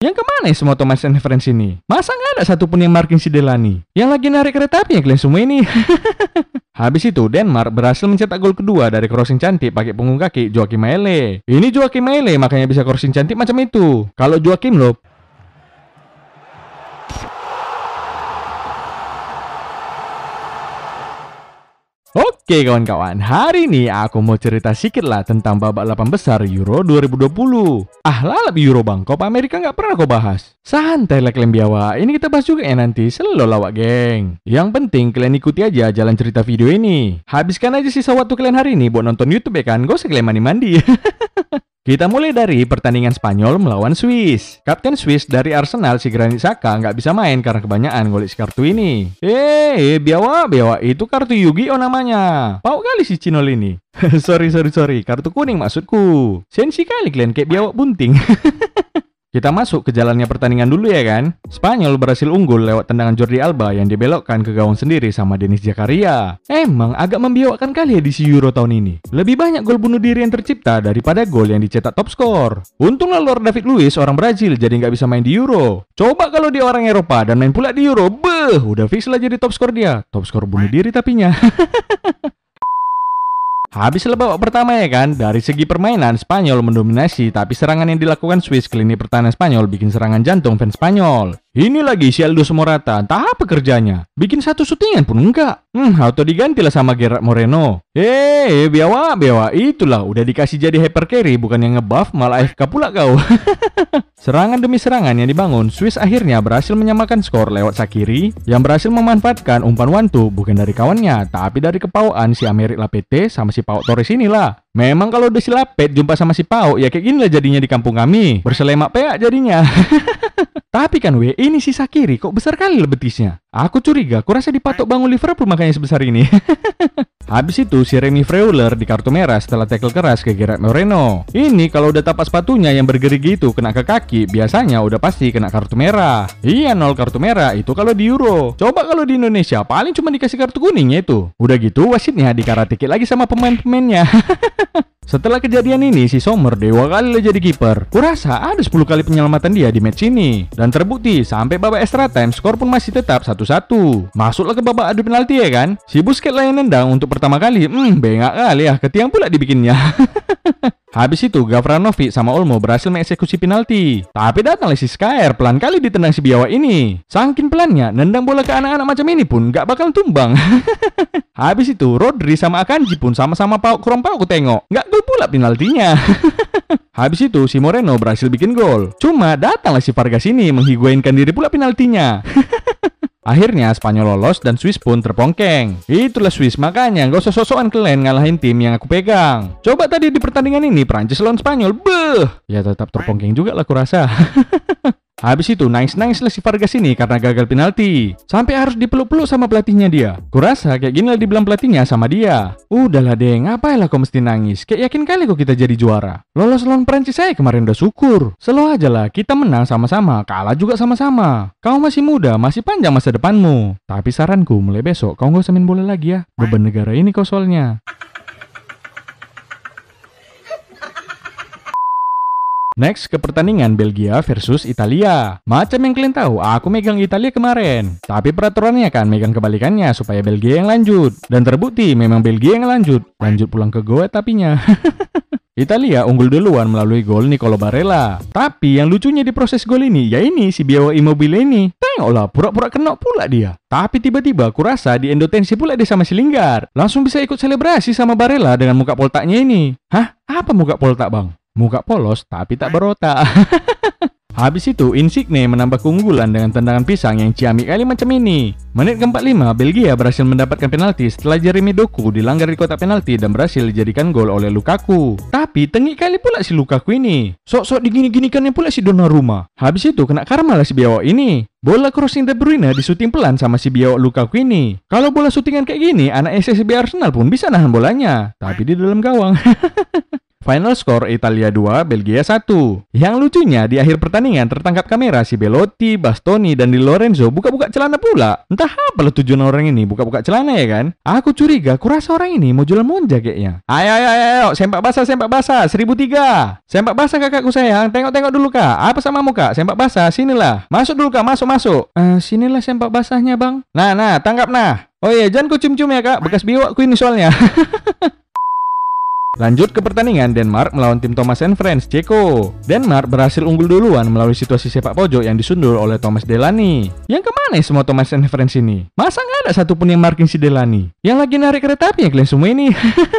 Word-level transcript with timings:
Yang 0.00 0.16
ke 0.16 0.24
mana 0.24 0.48
ya 0.48 0.56
semua 0.56 0.72
Thomas 0.80 1.04
and 1.04 1.20
Friends 1.20 1.44
ini? 1.44 1.76
Masa 1.84 2.16
nggak 2.16 2.40
ada 2.40 2.42
satupun 2.48 2.80
yang 2.80 2.88
marking 2.88 3.20
si 3.20 3.28
Delani? 3.28 3.84
Yang 3.92 4.08
lagi 4.08 4.26
narik 4.32 4.56
kereta 4.56 4.80
api 4.80 4.96
ya 4.96 5.04
kalian 5.04 5.20
semua 5.20 5.44
ini? 5.44 5.60
Habis 6.80 7.12
itu, 7.12 7.28
Denmark 7.28 7.68
berhasil 7.68 8.08
mencetak 8.08 8.40
gol 8.40 8.56
kedua 8.56 8.88
dari 8.88 9.04
crossing 9.12 9.36
cantik 9.36 9.76
pakai 9.76 9.92
punggung 9.92 10.16
kaki 10.16 10.48
Joachim 10.48 10.80
Maele. 10.80 11.44
Ini 11.44 11.68
Joachim 11.68 12.00
Maele 12.00 12.40
makanya 12.40 12.64
bisa 12.64 12.80
crossing 12.80 13.12
cantik 13.12 13.36
macam 13.36 13.52
itu. 13.60 14.08
Kalau 14.16 14.40
Joachim 14.40 14.80
loh, 14.80 14.96
Oke 22.50 22.66
kawan-kawan, 22.66 23.22
hari 23.22 23.70
ini 23.70 23.86
aku 23.86 24.18
mau 24.18 24.34
cerita 24.34 24.74
sedikit 24.74 25.06
lah 25.06 25.22
tentang 25.22 25.62
babak 25.62 25.86
8 25.86 26.10
besar 26.10 26.42
Euro 26.50 26.82
2020. 26.82 27.30
Ah 28.02 28.26
lalap 28.26 28.58
Euro 28.58 28.82
bang, 28.82 29.06
Copa 29.06 29.30
Amerika 29.30 29.62
nggak 29.62 29.78
pernah 29.78 29.94
kau 29.94 30.10
bahas. 30.10 30.58
Santai 30.66 31.22
lah 31.22 31.30
kalian 31.30 31.54
biawa, 31.54 31.94
ini 31.94 32.18
kita 32.18 32.26
bahas 32.26 32.50
juga 32.50 32.66
ya 32.66 32.74
nanti, 32.74 33.06
selalu 33.06 33.46
lawak 33.46 33.78
geng. 33.78 34.42
Yang 34.42 34.66
penting 34.74 35.14
kalian 35.14 35.38
ikuti 35.38 35.62
aja 35.62 35.94
jalan 35.94 36.18
cerita 36.18 36.42
video 36.42 36.66
ini. 36.66 37.22
Habiskan 37.30 37.78
aja 37.78 37.86
sisa 37.86 38.18
waktu 38.18 38.34
kalian 38.34 38.58
hari 38.58 38.74
ini 38.74 38.90
buat 38.90 39.06
nonton 39.06 39.30
YouTube 39.30 39.54
ya 39.54 39.70
kan, 39.70 39.86
gak 39.86 40.02
usah 40.02 40.10
kalian 40.10 40.26
mandi-mandi. 40.26 40.82
Kita 41.80 42.12
mulai 42.12 42.36
dari 42.36 42.68
pertandingan 42.68 43.16
Spanyol 43.16 43.56
melawan 43.56 43.96
Swiss. 43.96 44.60
Kapten 44.68 45.00
Swiss 45.00 45.24
dari 45.24 45.56
Arsenal 45.56 45.96
si 45.96 46.12
Granit 46.12 46.36
Xhaka 46.36 46.76
nggak 46.76 46.92
bisa 46.92 47.16
main 47.16 47.40
karena 47.40 47.64
kebanyakan 47.64 48.12
golek 48.12 48.36
kartu 48.36 48.68
ini. 48.68 49.08
Eh, 49.24 49.96
biawa, 49.96 50.44
biawa, 50.44 50.76
itu 50.84 51.08
kartu 51.08 51.32
Yu-Gi-Oh 51.32 51.80
namanya. 51.80 52.60
Pau 52.60 52.84
kali 52.84 53.00
si 53.08 53.16
Cinol 53.16 53.56
ini. 53.56 53.80
sorry, 54.20 54.52
sorry, 54.52 54.68
sorry, 54.68 54.98
kartu 55.08 55.32
kuning 55.32 55.56
maksudku. 55.56 56.44
Sensi 56.52 56.84
kali 56.84 57.08
kalian 57.08 57.32
kayak 57.32 57.48
biawak 57.48 57.72
bunting. 57.72 58.12
Kita 59.30 59.54
masuk 59.54 59.86
ke 59.86 59.94
jalannya 59.94 60.26
pertandingan 60.26 60.66
dulu 60.66 60.90
ya 60.90 61.06
kan. 61.06 61.38
Spanyol 61.46 61.94
berhasil 62.02 62.26
unggul 62.26 62.66
lewat 62.66 62.90
tendangan 62.90 63.14
Jordi 63.14 63.38
Alba 63.38 63.70
yang 63.70 63.86
dibelokkan 63.86 64.42
ke 64.42 64.50
gawang 64.50 64.74
sendiri 64.74 65.14
sama 65.14 65.38
Denis 65.38 65.62
Zakaria. 65.62 66.42
Emang 66.50 66.98
agak 66.98 67.22
membiawakkan 67.22 67.70
kali 67.70 67.94
ya 67.94 68.02
di 68.02 68.10
si 68.10 68.26
Euro 68.26 68.50
tahun 68.50 68.82
ini. 68.82 68.94
Lebih 69.14 69.38
banyak 69.38 69.62
gol 69.62 69.78
bunuh 69.78 70.02
diri 70.02 70.26
yang 70.26 70.34
tercipta 70.34 70.82
daripada 70.82 71.22
gol 71.30 71.46
yang 71.46 71.62
dicetak 71.62 71.94
top 71.94 72.10
skor. 72.10 72.66
Untunglah 72.82 73.22
Lord 73.22 73.46
David 73.46 73.70
Luiz 73.70 73.94
orang 74.02 74.18
Brazil 74.18 74.58
jadi 74.58 74.74
nggak 74.74 74.98
bisa 74.98 75.06
main 75.06 75.22
di 75.22 75.38
Euro. 75.38 75.86
Coba 75.94 76.26
kalau 76.34 76.50
dia 76.50 76.66
orang 76.66 76.90
Eropa 76.90 77.22
dan 77.22 77.38
main 77.38 77.54
pula 77.54 77.70
di 77.70 77.86
Euro, 77.86 78.10
beh, 78.10 78.58
udah 78.58 78.90
fix 78.90 79.06
lah 79.06 79.22
jadi 79.22 79.38
top 79.38 79.54
skor 79.54 79.70
dia. 79.70 80.02
Top 80.10 80.26
skor 80.26 80.42
bunuh 80.42 80.66
diri 80.66 80.90
tapinya. 80.90 81.30
Habis 83.70 84.02
babak 84.18 84.42
pertama 84.42 84.82
ya 84.82 84.90
kan, 84.90 85.14
dari 85.14 85.38
segi 85.38 85.62
permainan 85.62 86.18
Spanyol 86.18 86.58
mendominasi, 86.58 87.30
tapi 87.30 87.54
serangan 87.54 87.86
yang 87.86 88.02
dilakukan 88.02 88.42
Swiss 88.42 88.66
ke 88.66 88.74
lini 88.74 88.98
pertahanan 88.98 89.30
Spanyol 89.30 89.70
bikin 89.70 89.94
serangan 89.94 90.26
jantung 90.26 90.58
fans 90.58 90.74
Spanyol. 90.74 91.38
Ini 91.50 91.82
lagi 91.82 92.14
si 92.14 92.22
Aldo 92.22 92.46
Morata, 92.54 93.02
entah 93.02 93.26
apa 93.26 93.42
kerjanya. 93.42 94.06
Bikin 94.14 94.38
satu 94.38 94.62
syutingan 94.62 95.02
pun 95.02 95.18
enggak. 95.18 95.66
Hmm, 95.74 95.98
auto 95.98 96.22
diganti 96.22 96.62
lah 96.62 96.70
sama 96.70 96.94
Gerard 96.94 97.26
Moreno. 97.26 97.82
Eh, 97.90 98.70
biawa, 98.70 99.18
biawa, 99.18 99.50
itulah 99.50 100.06
udah 100.06 100.22
dikasih 100.22 100.62
jadi 100.62 100.78
hyper 100.78 101.10
carry 101.10 101.34
bukan 101.34 101.58
yang 101.58 101.74
ngebuff 101.74 102.14
malah 102.14 102.46
AFK 102.46 102.70
pula 102.70 102.94
kau. 102.94 103.18
serangan 104.30 104.62
demi 104.62 104.78
serangan 104.78 105.10
yang 105.18 105.26
dibangun, 105.26 105.74
Swiss 105.74 105.98
akhirnya 105.98 106.38
berhasil 106.38 106.78
menyamakan 106.78 107.18
skor 107.18 107.50
lewat 107.50 107.82
Sakiri 107.82 108.30
yang 108.46 108.62
berhasil 108.62 108.86
memanfaatkan 108.86 109.66
umpan 109.66 109.90
wantu 109.90 110.30
bukan 110.30 110.54
dari 110.54 110.70
kawannya, 110.70 111.34
tapi 111.34 111.58
dari 111.58 111.82
kepauan 111.82 112.30
si 112.30 112.46
Amerik 112.46 112.78
Lapete 112.78 113.26
sama 113.26 113.50
si 113.50 113.66
Pau 113.66 113.82
Torres 113.82 114.06
inilah. 114.14 114.54
Memang 114.70 115.10
kalau 115.10 115.26
udah 115.26 115.42
si 115.42 115.50
Lapet 115.50 115.90
jumpa 115.90 116.14
sama 116.14 116.30
si 116.30 116.46
Pau, 116.46 116.78
ya 116.78 116.86
kayak 116.86 117.02
gini 117.02 117.18
lah 117.18 117.26
jadinya 117.26 117.58
di 117.58 117.66
kampung 117.66 117.98
kami. 117.98 118.46
Berselemak 118.46 118.94
peak 118.94 119.18
jadinya. 119.18 119.66
Tapi 120.70 121.02
kan 121.02 121.18
we, 121.18 121.34
ini 121.34 121.58
si 121.58 121.74
Sakiri 121.74 122.14
kok 122.14 122.30
besar 122.30 122.54
kali 122.54 122.78
betisnya. 122.86 123.42
Aku 123.50 123.82
curiga, 123.82 124.22
kurasa 124.22 124.54
dipatok 124.54 124.86
bangun 124.86 125.10
Liverpool 125.10 125.50
makanya 125.50 125.74
sebesar 125.74 125.98
ini. 126.06 126.22
Habis 127.26 127.66
itu 127.66 127.82
si 127.82 127.98
Remy 127.98 128.22
Freuler 128.22 128.78
di 128.78 128.86
kartu 128.86 129.10
merah 129.10 129.42
setelah 129.42 129.66
tackle 129.66 129.90
keras 129.90 130.22
ke 130.22 130.30
Gerard 130.30 130.62
Moreno. 130.62 131.26
Ini 131.34 131.66
kalau 131.74 131.90
udah 131.90 132.06
tapak 132.06 132.30
sepatunya 132.30 132.70
yang 132.70 132.86
bergerigi 132.86 133.34
itu 133.34 133.50
kena 133.50 133.74
ke 133.74 133.82
kaki, 133.82 134.30
biasanya 134.30 134.78
udah 134.78 135.02
pasti 135.02 135.34
kena 135.34 135.50
kartu 135.50 135.74
merah. 135.74 136.30
Iya 136.46 136.78
nol 136.78 136.94
kartu 136.94 137.18
merah 137.18 137.50
itu 137.58 137.74
kalau 137.74 137.90
di 137.90 138.06
Euro. 138.06 138.54
Coba 138.54 138.86
kalau 138.86 139.02
di 139.02 139.18
Indonesia 139.18 139.66
paling 139.66 139.90
cuma 139.90 140.14
dikasih 140.14 140.38
kartu 140.38 140.62
kuningnya 140.62 141.02
itu. 141.02 141.34
Udah 141.34 141.58
gitu 141.58 141.90
wasitnya 141.90 142.30
dikaratikit 142.30 142.86
lagi 142.86 143.10
sama 143.10 143.26
pemain-pemainnya. 143.26 144.06
Setelah 145.10 145.42
kejadian 145.42 145.82
ini, 145.90 146.06
si 146.06 146.22
Sommer 146.22 146.54
dewa 146.54 146.86
kali 146.86 147.10
lah 147.10 147.18
jadi 147.18 147.42
kiper. 147.42 147.90
Kurasa 147.90 148.46
ada 148.46 148.62
10 148.62 148.70
kali 148.86 149.02
penyelamatan 149.02 149.50
dia 149.50 149.66
di 149.74 149.82
match 149.82 150.06
ini. 150.06 150.46
Dan 150.54 150.70
terbukti, 150.70 151.26
sampai 151.26 151.58
babak 151.58 151.82
extra 151.82 152.06
time, 152.06 152.30
skor 152.30 152.54
pun 152.54 152.70
masih 152.70 152.94
tetap 152.94 153.26
1-1. 153.26 154.06
Masuklah 154.14 154.54
ke 154.54 154.62
babak 154.62 154.94
adu 154.94 155.02
penalti 155.02 155.42
ya 155.42 155.50
kan? 155.50 155.74
Si 155.90 155.98
Busquets 155.98 156.38
yang 156.38 156.54
nendang 156.54 156.94
untuk 156.94 157.10
pertama 157.10 157.42
kali. 157.42 157.66
Hmm, 157.66 157.98
bengak 157.98 158.38
kali 158.38 158.70
ya, 158.70 158.78
ketiang 158.78 159.10
pula 159.10 159.26
dibikinnya. 159.26 159.74
Habis 160.90 161.30
itu 161.30 161.46
Gavranovic 161.46 162.10
sama 162.10 162.34
Olmo 162.34 162.58
berhasil 162.58 162.90
mengeksekusi 162.90 163.38
penalti. 163.38 164.02
Tapi 164.10 164.42
datanglah 164.42 164.74
si 164.74 164.90
Skyer 164.90 165.38
pelan 165.38 165.62
kali 165.62 165.78
ditendang 165.78 166.10
si 166.10 166.18
biawa 166.18 166.50
ini. 166.50 166.98
Sangkin 167.06 167.46
pelannya, 167.46 167.94
nendang 167.94 168.26
bola 168.26 168.42
ke 168.42 168.50
anak-anak 168.50 168.86
macam 168.90 169.06
ini 169.06 169.22
pun 169.22 169.54
gak 169.54 169.70
bakal 169.70 169.94
tumbang. 169.94 170.34
Habis 171.40 171.78
itu 171.78 171.94
Rodri 171.94 172.34
sama 172.34 172.66
Akanji 172.66 172.98
pun 172.98 173.14
sama-sama 173.14 173.62
pau 173.62 173.78
kurang 173.78 174.02
pau 174.02 174.18
aku 174.18 174.26
tengok. 174.26 174.66
Gak 174.66 174.89
gol 175.00 175.16
pula 175.16 175.24
penaltinya. 175.32 175.96
Habis 177.00 177.32
itu 177.32 177.48
si 177.48 177.56
Moreno 177.56 177.96
berhasil 177.96 178.28
bikin 178.28 178.52
gol. 178.52 178.92
Cuma 179.00 179.32
datanglah 179.32 179.80
si 179.80 179.96
Vargas 179.96 180.28
ini 180.28 180.52
menghiguainkan 180.52 181.16
diri 181.16 181.32
pula 181.32 181.48
penaltinya. 181.48 182.20
Akhirnya 183.30 183.72
Spanyol 183.72 184.16
lolos 184.16 184.40
dan 184.44 184.60
Swiss 184.60 184.80
pun 184.80 185.00
terpongkeng. 185.00 185.84
Itulah 185.88 186.32
Swiss, 186.32 186.60
makanya 186.60 187.08
gak 187.08 187.28
usah 187.28 187.34
sosokan 187.36 187.68
kalian 187.68 188.04
ngalahin 188.04 188.36
tim 188.40 188.56
yang 188.60 188.76
aku 188.76 188.88
pegang. 188.88 189.56
Coba 189.60 189.88
tadi 189.88 190.08
di 190.08 190.20
pertandingan 190.20 190.64
ini 190.68 190.88
Prancis 190.88 191.20
lawan 191.20 191.36
Spanyol, 191.36 191.76
beh, 191.76 192.48
ya 192.48 192.64
tetap 192.64 192.88
terpongkeng 192.88 193.36
juga 193.36 193.52
lah 193.52 193.64
kurasa. 193.64 194.08
Habis 195.20 195.52
itu 195.52 195.68
nangis-nangis 195.68 196.24
lah 196.24 196.32
si 196.32 196.40
Vargas 196.40 196.72
ini 196.80 196.96
karena 196.96 197.20
gagal 197.20 197.44
penalti. 197.44 198.16
Sampai 198.24 198.56
harus 198.56 198.72
dipeluk-peluk 198.72 199.28
sama 199.28 199.44
pelatihnya 199.44 199.92
dia. 199.92 200.16
Kurasa 200.32 200.80
kayak 200.80 200.96
gini 200.96 201.12
lah 201.12 201.20
dibilang 201.20 201.44
pelatihnya 201.44 201.84
sama 201.84 202.08
dia. 202.08 202.56
Udahlah 202.72 203.12
deh, 203.12 203.36
ngapain 203.44 203.76
lah 203.76 203.92
kau 203.92 204.00
mesti 204.00 204.24
nangis? 204.24 204.64
Kayak 204.64 204.88
yakin 204.88 205.02
kali 205.04 205.28
kok 205.28 205.36
kita 205.36 205.52
jadi 205.52 205.76
juara. 205.76 206.24
Lolos 206.32 206.64
lawan 206.64 206.88
Prancis 206.88 207.20
saya 207.20 207.36
kemarin 207.36 207.68
udah 207.68 207.76
syukur. 207.76 208.32
Selo 208.40 208.72
aja 208.72 208.88
lah, 208.88 209.12
kita 209.12 209.36
menang 209.36 209.68
sama-sama, 209.68 210.24
kalah 210.24 210.56
juga 210.56 210.80
sama-sama. 210.80 211.52
Kau 211.60 211.76
masih 211.76 212.00
muda, 212.00 212.40
masih 212.40 212.64
panjang 212.64 212.96
masa 212.96 213.12
depanmu. 213.12 213.76
Tapi 213.84 214.08
saranku, 214.08 214.56
mulai 214.56 214.80
besok 214.80 215.20
kau 215.20 215.28
gak 215.28 215.44
usah 215.44 215.52
main 215.52 215.68
lagi 215.84 216.16
ya. 216.16 216.24
Beban 216.40 216.64
negara 216.64 216.96
ini 216.96 217.12
kau 217.12 217.28
soalnya. 217.28 217.84
Next 222.80 223.12
ke 223.12 223.20
pertandingan 223.20 223.76
Belgia 223.76 224.24
versus 224.24 224.64
Italia. 224.64 225.36
Macam 225.44 225.76
yang 225.84 225.92
kalian 225.92 226.16
tahu, 226.16 226.40
aku 226.40 226.72
megang 226.72 226.96
Italia 226.96 227.28
kemarin. 227.28 228.00
Tapi 228.00 228.32
peraturannya 228.32 228.88
kan 228.88 229.04
megang 229.04 229.36
kebalikannya 229.36 229.92
supaya 229.92 230.24
Belgia 230.24 230.56
yang 230.56 230.64
lanjut. 230.64 231.12
Dan 231.28 231.44
terbukti 231.44 231.92
memang 231.92 232.24
Belgia 232.24 232.56
yang 232.56 232.64
lanjut. 232.64 233.04
Lanjut 233.20 233.52
pulang 233.52 233.68
ke 233.68 233.84
goa 233.84 234.08
tapinya. 234.08 234.56
Italia 235.60 236.08
unggul 236.08 236.32
duluan 236.32 236.72
melalui 236.72 237.04
gol 237.04 237.28
Nicolo 237.28 237.60
Barella. 237.60 238.16
Tapi 238.32 238.80
yang 238.80 238.88
lucunya 238.88 239.20
di 239.20 239.36
proses 239.36 239.68
gol 239.68 239.84
ini, 239.84 240.08
ya 240.08 240.24
ini 240.24 240.48
si 240.48 240.64
Biawa 240.64 240.96
Immobile 240.96 241.36
ini. 241.36 241.68
Tengoklah, 241.76 242.32
pura-pura 242.32 242.72
kena 242.72 242.96
pula 242.96 243.28
dia. 243.28 243.60
Tapi 243.68 244.00
tiba-tiba 244.00 244.48
kurasa 244.56 244.96
di 244.96 245.12
endotensi 245.12 245.52
pula 245.52 245.76
dia 245.76 245.84
sama 245.84 246.08
si 246.08 246.16
Lingard. 246.16 246.72
Langsung 246.72 247.04
bisa 247.04 247.20
ikut 247.20 247.36
selebrasi 247.36 247.92
sama 247.92 248.16
Barella 248.16 248.56
dengan 248.56 248.72
muka 248.72 248.96
poltaknya 248.96 249.36
ini. 249.36 249.76
Hah? 249.92 250.16
Apa 250.24 250.56
muka 250.56 250.80
poltak 250.80 251.12
bang? 251.12 251.28
Muka 251.60 251.84
polos 251.84 252.24
tapi 252.24 252.56
tak 252.56 252.72
berotak. 252.72 253.20
Habis 254.30 254.72
itu, 254.72 254.96
Insigne 254.96 255.44
menambah 255.44 255.84
keunggulan 255.84 256.32
dengan 256.32 256.48
tendangan 256.54 256.86
pisang 256.86 257.20
yang 257.20 257.36
ciamik 257.36 257.68
kali 257.68 257.84
macam 257.84 258.08
ini. 258.14 258.56
Menit 258.72 258.96
ke-45, 258.96 259.36
Belgia 259.52 259.92
berhasil 259.98 260.24
mendapatkan 260.24 260.70
penalti 260.70 261.10
setelah 261.12 261.36
Jeremy 261.36 261.76
Doku 261.76 262.08
dilanggar 262.08 262.48
di 262.48 262.56
kotak 262.56 262.80
penalti 262.80 263.20
dan 263.20 263.34
berhasil 263.34 263.66
dijadikan 263.68 264.14
gol 264.14 264.32
oleh 264.32 264.48
Lukaku. 264.48 265.20
Tapi, 265.28 265.68
tengik 265.68 266.00
kali 266.00 266.16
pula 266.16 266.40
si 266.40 266.56
Lukaku 266.56 266.96
ini. 266.96 267.36
Sok-sok 267.44 267.84
digini-ginikannya 267.84 268.54
pula 268.56 268.72
si 268.72 268.80
Donnarumma. 268.80 269.50
Habis 269.60 269.92
itu, 269.92 270.08
kena 270.08 270.24
karma 270.24 270.56
lah 270.56 270.64
si 270.64 270.72
biawak 270.72 271.04
ini. 271.04 271.44
Bola 271.60 271.92
crossing 271.92 272.24
De 272.24 272.32
Bruyne 272.32 272.72
disuting 272.72 273.12
pelan 273.12 273.36
sama 273.36 273.60
si 273.60 273.68
biawak 273.68 274.00
Lukaku 274.00 274.40
ini. 274.40 274.80
Kalau 274.88 275.12
bola 275.12 275.28
syutingan 275.28 275.68
kayak 275.68 275.92
gini, 275.92 276.08
anak 276.08 276.40
SSB 276.40 276.72
Arsenal 276.72 277.12
pun 277.12 277.28
bisa 277.28 277.52
nahan 277.52 277.68
bolanya. 277.68 278.32
Tapi 278.40 278.64
di 278.64 278.72
dalam 278.72 279.04
gawang. 279.04 279.36
Final 280.40 280.72
score 280.72 281.12
Italia 281.12 281.52
2, 281.52 281.84
Belgia 281.84 282.24
1. 282.24 282.48
Yang 282.96 283.14
lucunya 283.20 283.68
di 283.68 283.76
akhir 283.76 284.00
pertandingan 284.00 284.48
tertangkap 284.48 284.88
kamera 284.88 285.20
si 285.20 285.36
Belotti, 285.36 286.00
Bastoni, 286.00 286.56
dan 286.56 286.72
Di 286.72 286.80
Lorenzo 286.80 287.28
buka-buka 287.28 287.68
celana 287.68 288.00
pula. 288.00 288.48
Entah 288.48 288.72
apa 288.72 289.04
tujuan 289.12 289.36
orang 289.44 289.68
ini 289.68 289.84
buka-buka 289.84 290.24
celana 290.24 290.56
ya 290.56 290.64
kan? 290.64 290.96
Aku 291.04 291.36
curiga, 291.36 291.76
kurasa 291.76 292.16
orang 292.16 292.40
ini 292.40 292.56
mau 292.56 292.64
jual 292.64 292.80
monja 292.80 293.20
kayaknya. 293.20 293.60
Ayo, 293.68 293.92
ayo, 293.92 294.08
ayo, 294.08 294.24
ayo, 294.24 294.48
sempak 294.56 294.80
basah, 294.80 295.04
sempak 295.04 295.28
basah, 295.28 295.68
1003. 295.68 296.64
Sempak 296.64 296.96
basah 296.96 297.20
kakakku 297.20 297.52
sayang, 297.52 297.92
tengok-tengok 297.92 298.32
dulu 298.32 298.48
kak. 298.48 298.80
Apa 298.80 299.04
sama 299.04 299.20
muka? 299.20 299.52
Sempak 299.52 299.76
basah, 299.76 300.08
sinilah. 300.08 300.64
Masuk 300.72 300.96
dulu 300.96 301.12
kak, 301.12 301.20
masuk, 301.20 301.44
masuk. 301.44 301.82
Uh, 301.92 302.16
sinilah 302.16 302.64
sempak 302.64 302.88
basahnya 302.88 303.36
bang. 303.36 303.60
Nah, 303.76 303.92
nah, 303.92 304.16
tangkap 304.16 304.48
nah. 304.48 304.88
Oh 305.04 305.12
iya, 305.12 305.28
jangan 305.28 305.52
ku 305.52 305.60
cium-cium 305.60 305.92
ya 305.92 306.00
kak, 306.00 306.24
bekas 306.24 306.48
biwakku 306.48 306.80
ini 306.80 306.96
soalnya. 306.96 307.28
Lanjut 309.38 309.70
ke 309.70 309.78
pertandingan 309.78 310.34
Denmark 310.34 310.74
melawan 310.74 310.98
tim 310.98 311.14
Thomas 311.14 311.38
and 311.46 311.54
Friends 311.54 311.86
Ceko. 311.86 312.50
Denmark 312.66 313.06
berhasil 313.06 313.46
unggul 313.46 313.70
duluan 313.70 314.10
melalui 314.10 314.34
situasi 314.34 314.66
sepak 314.66 314.98
pojok 314.98 315.22
yang 315.22 315.38
disundur 315.38 315.78
oleh 315.78 316.02
Thomas 316.02 316.26
Delany. 316.26 316.90
Yang 317.06 317.30
ke 317.30 317.32
mana 317.32 317.54
ya 317.56 317.64
semua 317.64 317.86
Thomas 317.86 318.10
and 318.10 318.26
Friends 318.26 318.58
ini? 318.58 318.90
Masa 318.98 319.22
nggak 319.22 319.46
ada 319.46 319.52
satupun 319.54 319.86
yang 319.86 320.02
marking 320.02 320.26
si 320.26 320.34
Delany? 320.34 320.90
Yang 321.06 321.16
lagi 321.22 321.36
narik 321.38 321.62
kereta 321.62 321.94
api 321.94 322.04
ya 322.04 322.10
kalian 322.10 322.26
semua 322.26 322.50
ini? 322.50 322.74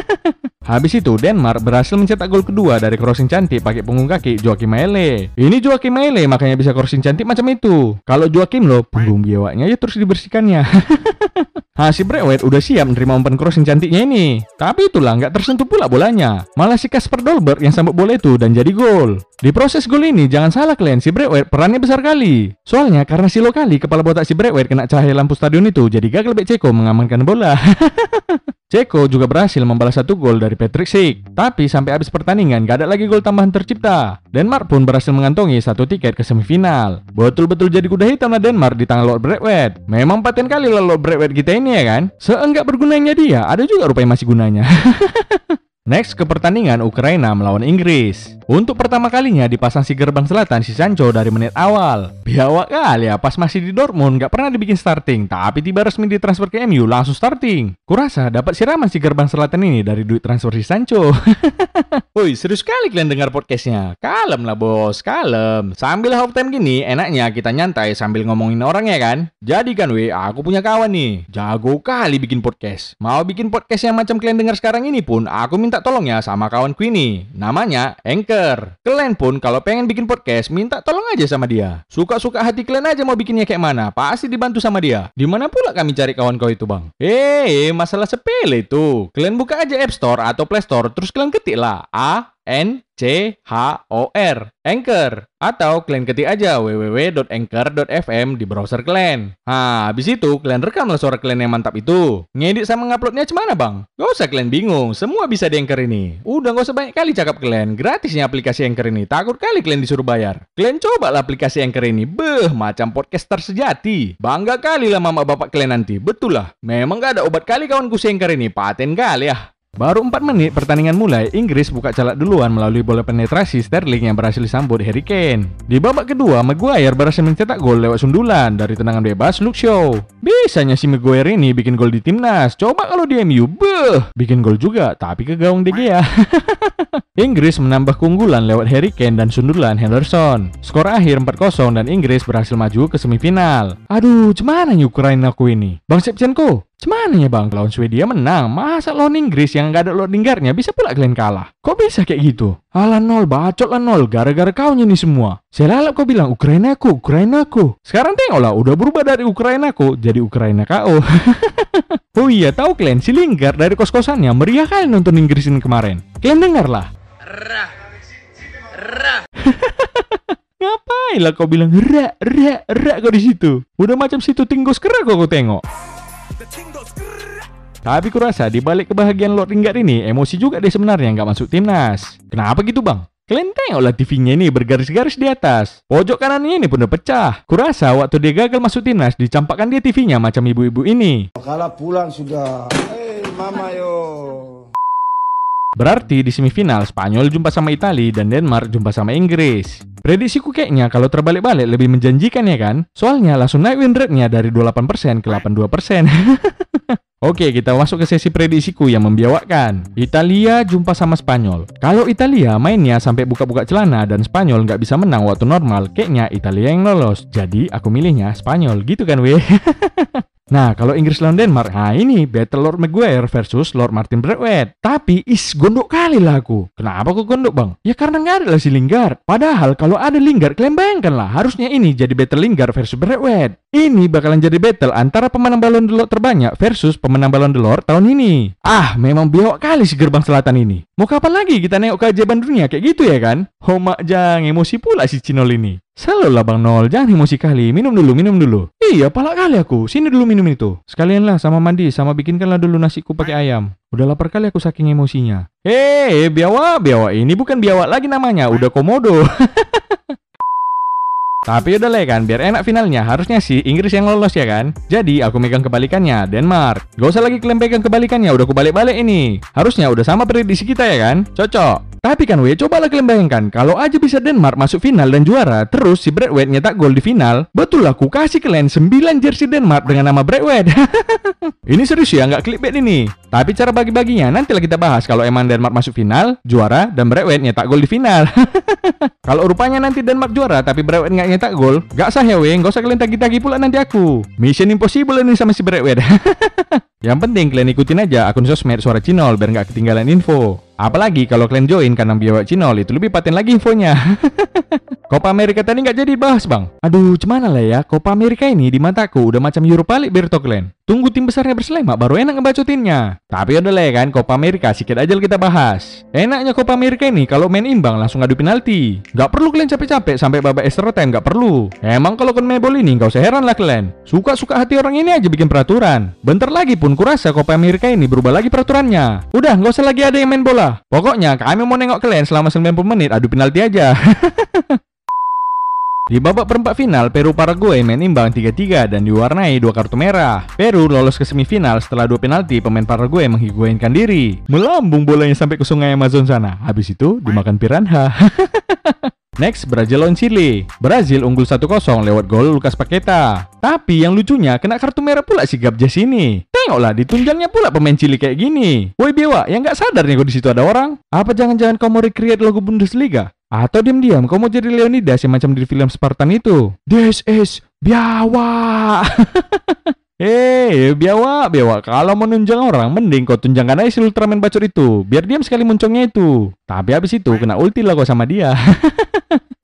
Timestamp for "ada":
32.80-32.88, 43.44-43.68, 117.18-117.26, 149.86-149.94, 228.44-228.48, 229.96-230.20, 330.06-330.18, 360.46-360.62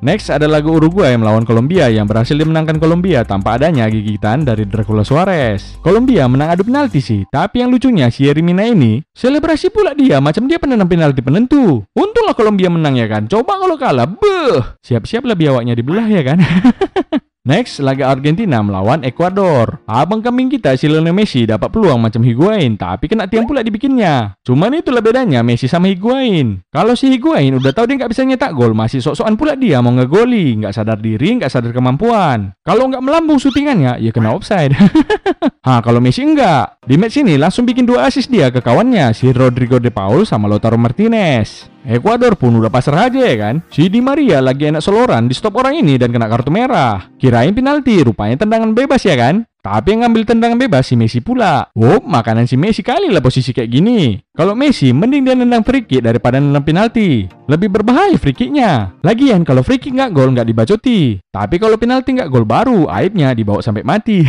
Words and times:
Next 0.07 0.31
ada 0.31 0.47
lagu 0.47 0.71
Uruguay 0.71 1.19
melawan 1.19 1.43
Kolombia 1.43 1.91
yang 1.91 2.07
berhasil 2.07 2.31
dimenangkan 2.31 2.79
Kolombia 2.79 3.27
tanpa 3.27 3.59
adanya 3.59 3.91
gigitan 3.91 4.47
dari 4.47 4.63
Dracula 4.63 5.03
Suarez. 5.03 5.75
Kolombia 5.83 6.31
menang 6.31 6.55
adu 6.55 6.63
penalti 6.63 7.03
sih, 7.03 7.27
tapi 7.27 7.59
yang 7.59 7.67
lucunya 7.67 8.07
si 8.07 8.23
Yerimina 8.23 8.63
ini 8.63 9.03
selebrasi 9.11 9.67
pula 9.67 9.91
dia 9.91 10.23
macam 10.23 10.47
dia 10.47 10.63
penendang 10.63 10.87
penalti 10.87 11.19
penentu. 11.19 11.83
Untunglah 11.91 12.39
Kolombia 12.39 12.71
menang 12.71 12.95
ya 12.95 13.11
kan. 13.11 13.27
Coba 13.27 13.59
kalau 13.59 13.75
kalah, 13.75 14.07
beh, 14.07 14.79
siap-siap 14.79 15.27
lah 15.27 15.35
biawaknya 15.35 15.75
dibelah 15.75 16.07
ya 16.07 16.23
kan. 16.23 16.39
Next, 17.47 17.79
laga 17.79 18.11
Argentina 18.11 18.59
melawan 18.59 19.07
Ekuador. 19.07 19.79
Abang 19.87 20.19
kambing 20.19 20.51
kita 20.51 20.75
si 20.75 20.91
Lionel 20.91 21.15
Messi 21.15 21.47
dapat 21.47 21.71
peluang 21.71 21.95
macam 21.95 22.19
Higuain, 22.19 22.75
tapi 22.75 23.07
kena 23.07 23.23
tiang 23.23 23.47
pula 23.47 23.63
dibikinnya. 23.63 24.35
Cuman 24.43 24.75
itulah 24.75 24.99
bedanya 24.99 25.39
Messi 25.47 25.71
sama 25.71 25.87
Higuain. 25.87 26.59
Kalau 26.67 26.91
si 26.99 27.07
Higuain 27.07 27.55
udah 27.55 27.71
tahu 27.71 27.87
dia 27.87 28.03
nggak 28.03 28.11
bisa 28.11 28.27
nyetak 28.27 28.51
gol, 28.51 28.75
masih 28.75 28.99
sok-sokan 28.99 29.39
pula 29.39 29.55
dia 29.55 29.79
mau 29.79 29.95
ngegoli, 29.95 30.59
nggak 30.59 30.75
sadar 30.75 30.99
diri, 30.99 31.39
nggak 31.39 31.47
sadar 31.47 31.71
kemampuan. 31.71 32.51
Kalau 32.67 32.91
nggak 32.91 32.99
melambung 32.99 33.39
syutingannya, 33.39 33.95
ya 34.03 34.11
kena 34.11 34.35
offside. 34.35 34.75
ha, 35.71 35.79
kalau 35.79 36.03
Messi 36.03 36.27
enggak. 36.27 36.83
Di 36.83 36.99
match 36.99 37.15
ini 37.23 37.39
langsung 37.39 37.63
bikin 37.63 37.87
dua 37.87 38.11
assist 38.11 38.27
dia 38.27 38.51
ke 38.51 38.59
kawannya, 38.59 39.15
si 39.15 39.31
Rodrigo 39.31 39.79
De 39.79 39.87
Paul 39.87 40.27
sama 40.27 40.51
Lautaro 40.51 40.75
Martinez. 40.75 41.76
Ekuador 41.85 42.39
pun 42.39 42.55
udah 42.57 42.71
pasrah 42.71 43.11
aja 43.11 43.21
ya 43.21 43.35
kan. 43.37 43.55
Si 43.69 43.91
Di 43.91 44.01
Maria 44.01 44.41
lagi 44.41 44.65
enak 44.71 44.81
soloran 44.81 45.29
di 45.29 45.35
stop 45.37 45.59
orang 45.61 45.77
ini 45.77 45.99
dan 46.01 46.09
kena 46.09 46.25
kartu 46.25 46.49
merah. 46.49 47.11
Kirain 47.21 47.53
penalti, 47.53 48.01
rupanya 48.01 48.41
tendangan 48.41 48.73
bebas 48.73 49.03
ya 49.05 49.13
kan. 49.13 49.45
Tapi 49.67 49.91
yang 49.91 50.07
ngambil 50.07 50.23
tendangan 50.23 50.55
bebas 50.55 50.87
si 50.87 50.95
Messi 50.95 51.19
pula. 51.19 51.67
Oh, 51.75 51.99
makanan 51.99 52.47
si 52.47 52.55
Messi 52.55 52.79
kali 52.79 53.11
lah 53.11 53.19
posisi 53.19 53.51
kayak 53.51 53.67
gini. 53.67 54.15
Kalau 54.37 54.53
Messi, 54.53 54.93
mending 54.93 55.25
dia 55.25 55.33
nendang 55.33 55.65
free 55.65 55.81
kick 55.81 56.05
daripada 56.05 56.37
nendang 56.37 56.61
penalti. 56.61 57.25
Lebih 57.49 57.73
berbahaya 57.73 58.13
free 58.21 58.37
kicknya. 58.37 58.93
Lagian 59.01 59.41
kalau 59.41 59.65
free 59.65 59.81
kick 59.81 59.97
nggak 59.97 60.13
gol 60.13 60.29
nggak 60.29 60.45
dibacoti. 60.45 61.17
Tapi 61.33 61.57
kalau 61.57 61.73
penalti 61.73 62.13
nggak 62.13 62.29
gol 62.29 62.45
baru, 62.45 62.85
aibnya 62.85 63.33
dibawa 63.33 63.65
sampai 63.65 63.81
mati. 63.81 64.21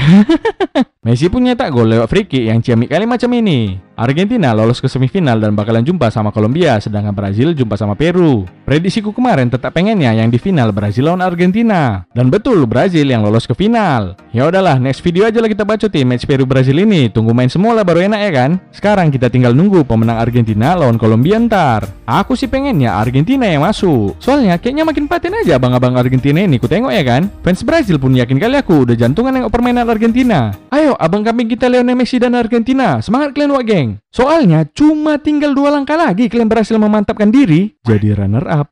Messi 1.05 1.29
pun 1.29 1.45
nyetak 1.45 1.69
gol 1.77 1.93
lewat 1.93 2.09
free 2.09 2.25
kick 2.25 2.49
yang 2.49 2.65
ciamik 2.65 2.89
kali 2.89 3.05
macam 3.05 3.29
ini. 3.37 3.77
Argentina 3.99 4.55
lolos 4.55 4.79
ke 4.79 4.87
semifinal 4.87 5.43
dan 5.43 5.59
bakalan 5.59 5.83
jumpa 5.83 6.07
sama 6.07 6.31
Kolombia, 6.31 6.79
sedangkan 6.79 7.11
Brazil 7.11 7.51
jumpa 7.51 7.75
sama 7.75 7.99
Peru. 7.99 8.47
Prediksiku 8.63 9.11
kemarin 9.11 9.51
tetap 9.51 9.75
pengennya 9.75 10.15
yang 10.15 10.31
di 10.31 10.39
final 10.39 10.71
Brazil 10.71 11.11
lawan 11.11 11.19
Argentina. 11.19 12.07
Dan 12.15 12.31
betul 12.31 12.63
Brazil 12.63 13.11
yang 13.11 13.27
lolos 13.27 13.43
ke 13.43 13.59
final. 13.59 14.15
Ya 14.31 14.47
udahlah, 14.47 14.79
next 14.79 15.03
video 15.03 15.27
aja 15.27 15.43
lah 15.43 15.51
kita 15.51 15.67
bacotin 15.67 16.07
match 16.07 16.31
Peru 16.31 16.47
Brazil 16.47 16.79
ini. 16.79 17.11
Tunggu 17.11 17.35
main 17.35 17.51
semua 17.51 17.75
lah 17.75 17.83
baru 17.83 18.07
enak 18.07 18.21
ya 18.23 18.31
kan? 18.31 18.51
Sekarang 18.71 19.11
kita 19.11 19.27
tinggal 19.27 19.51
nunggu 19.51 19.83
pemenang 19.99 20.23
Argentina 20.23 20.79
lawan 20.79 20.95
Kolombia 20.95 21.35
ntar. 21.43 21.91
Aku 22.07 22.39
sih 22.39 22.47
pengennya 22.47 22.95
Argentina 22.95 23.51
yang 23.51 23.67
masuk. 23.67 24.15
Soalnya 24.23 24.55
kayaknya 24.63 24.87
makin 24.87 25.11
paten 25.11 25.35
aja 25.35 25.59
abang-abang 25.59 25.99
Argentina 25.99 26.39
ini 26.39 26.63
ku 26.63 26.71
tengok 26.71 26.95
ya 26.95 27.03
kan? 27.03 27.27
Fans 27.43 27.67
Brazil 27.67 27.99
pun 27.99 28.15
yakin 28.15 28.39
kali 28.39 28.55
aku 28.63 28.87
udah 28.87 28.95
jantungan 28.95 29.35
nengok 29.35 29.51
permainan 29.51 29.91
Argentina. 29.91 30.55
Ayo 30.71 30.95
abang 30.95 31.27
kambing 31.27 31.51
kita 31.51 31.67
Lionel 31.67 31.99
Messi 31.99 32.23
dan 32.23 32.39
Argentina. 32.39 33.03
Semangat 33.03 33.35
kalian 33.35 33.59
wak 33.59 33.65
geng. 33.67 33.89
Soalnya 34.15 34.63
cuma 34.71 35.19
tinggal 35.19 35.59
dua 35.59 35.75
langkah 35.75 35.99
lagi 35.99 36.31
kalian 36.31 36.47
berhasil 36.47 36.79
memantapkan 36.79 37.35
diri 37.35 37.75
jadi 37.83 38.15
runner 38.15 38.47
up. 38.47 38.71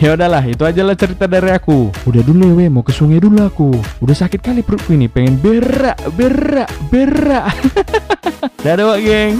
Ya 0.00 0.16
udahlah, 0.16 0.40
itu 0.48 0.64
aja 0.64 0.80
lah 0.80 0.96
cerita 0.96 1.28
dari 1.28 1.52
aku. 1.52 1.92
Udah 2.08 2.24
dulu 2.24 2.56
ya, 2.56 2.72
mau 2.72 2.80
ke 2.80 2.88
sungai 2.88 3.20
dulu 3.20 3.44
aku. 3.44 3.68
Udah 4.00 4.16
sakit 4.16 4.40
kali 4.40 4.64
perutku 4.64 4.96
ini, 4.96 5.12
pengen 5.12 5.36
berak, 5.36 6.00
berak, 6.16 6.72
berak. 6.88 7.52
Dadah, 8.64 8.96
wak 8.96 8.98
geng. 9.04 9.36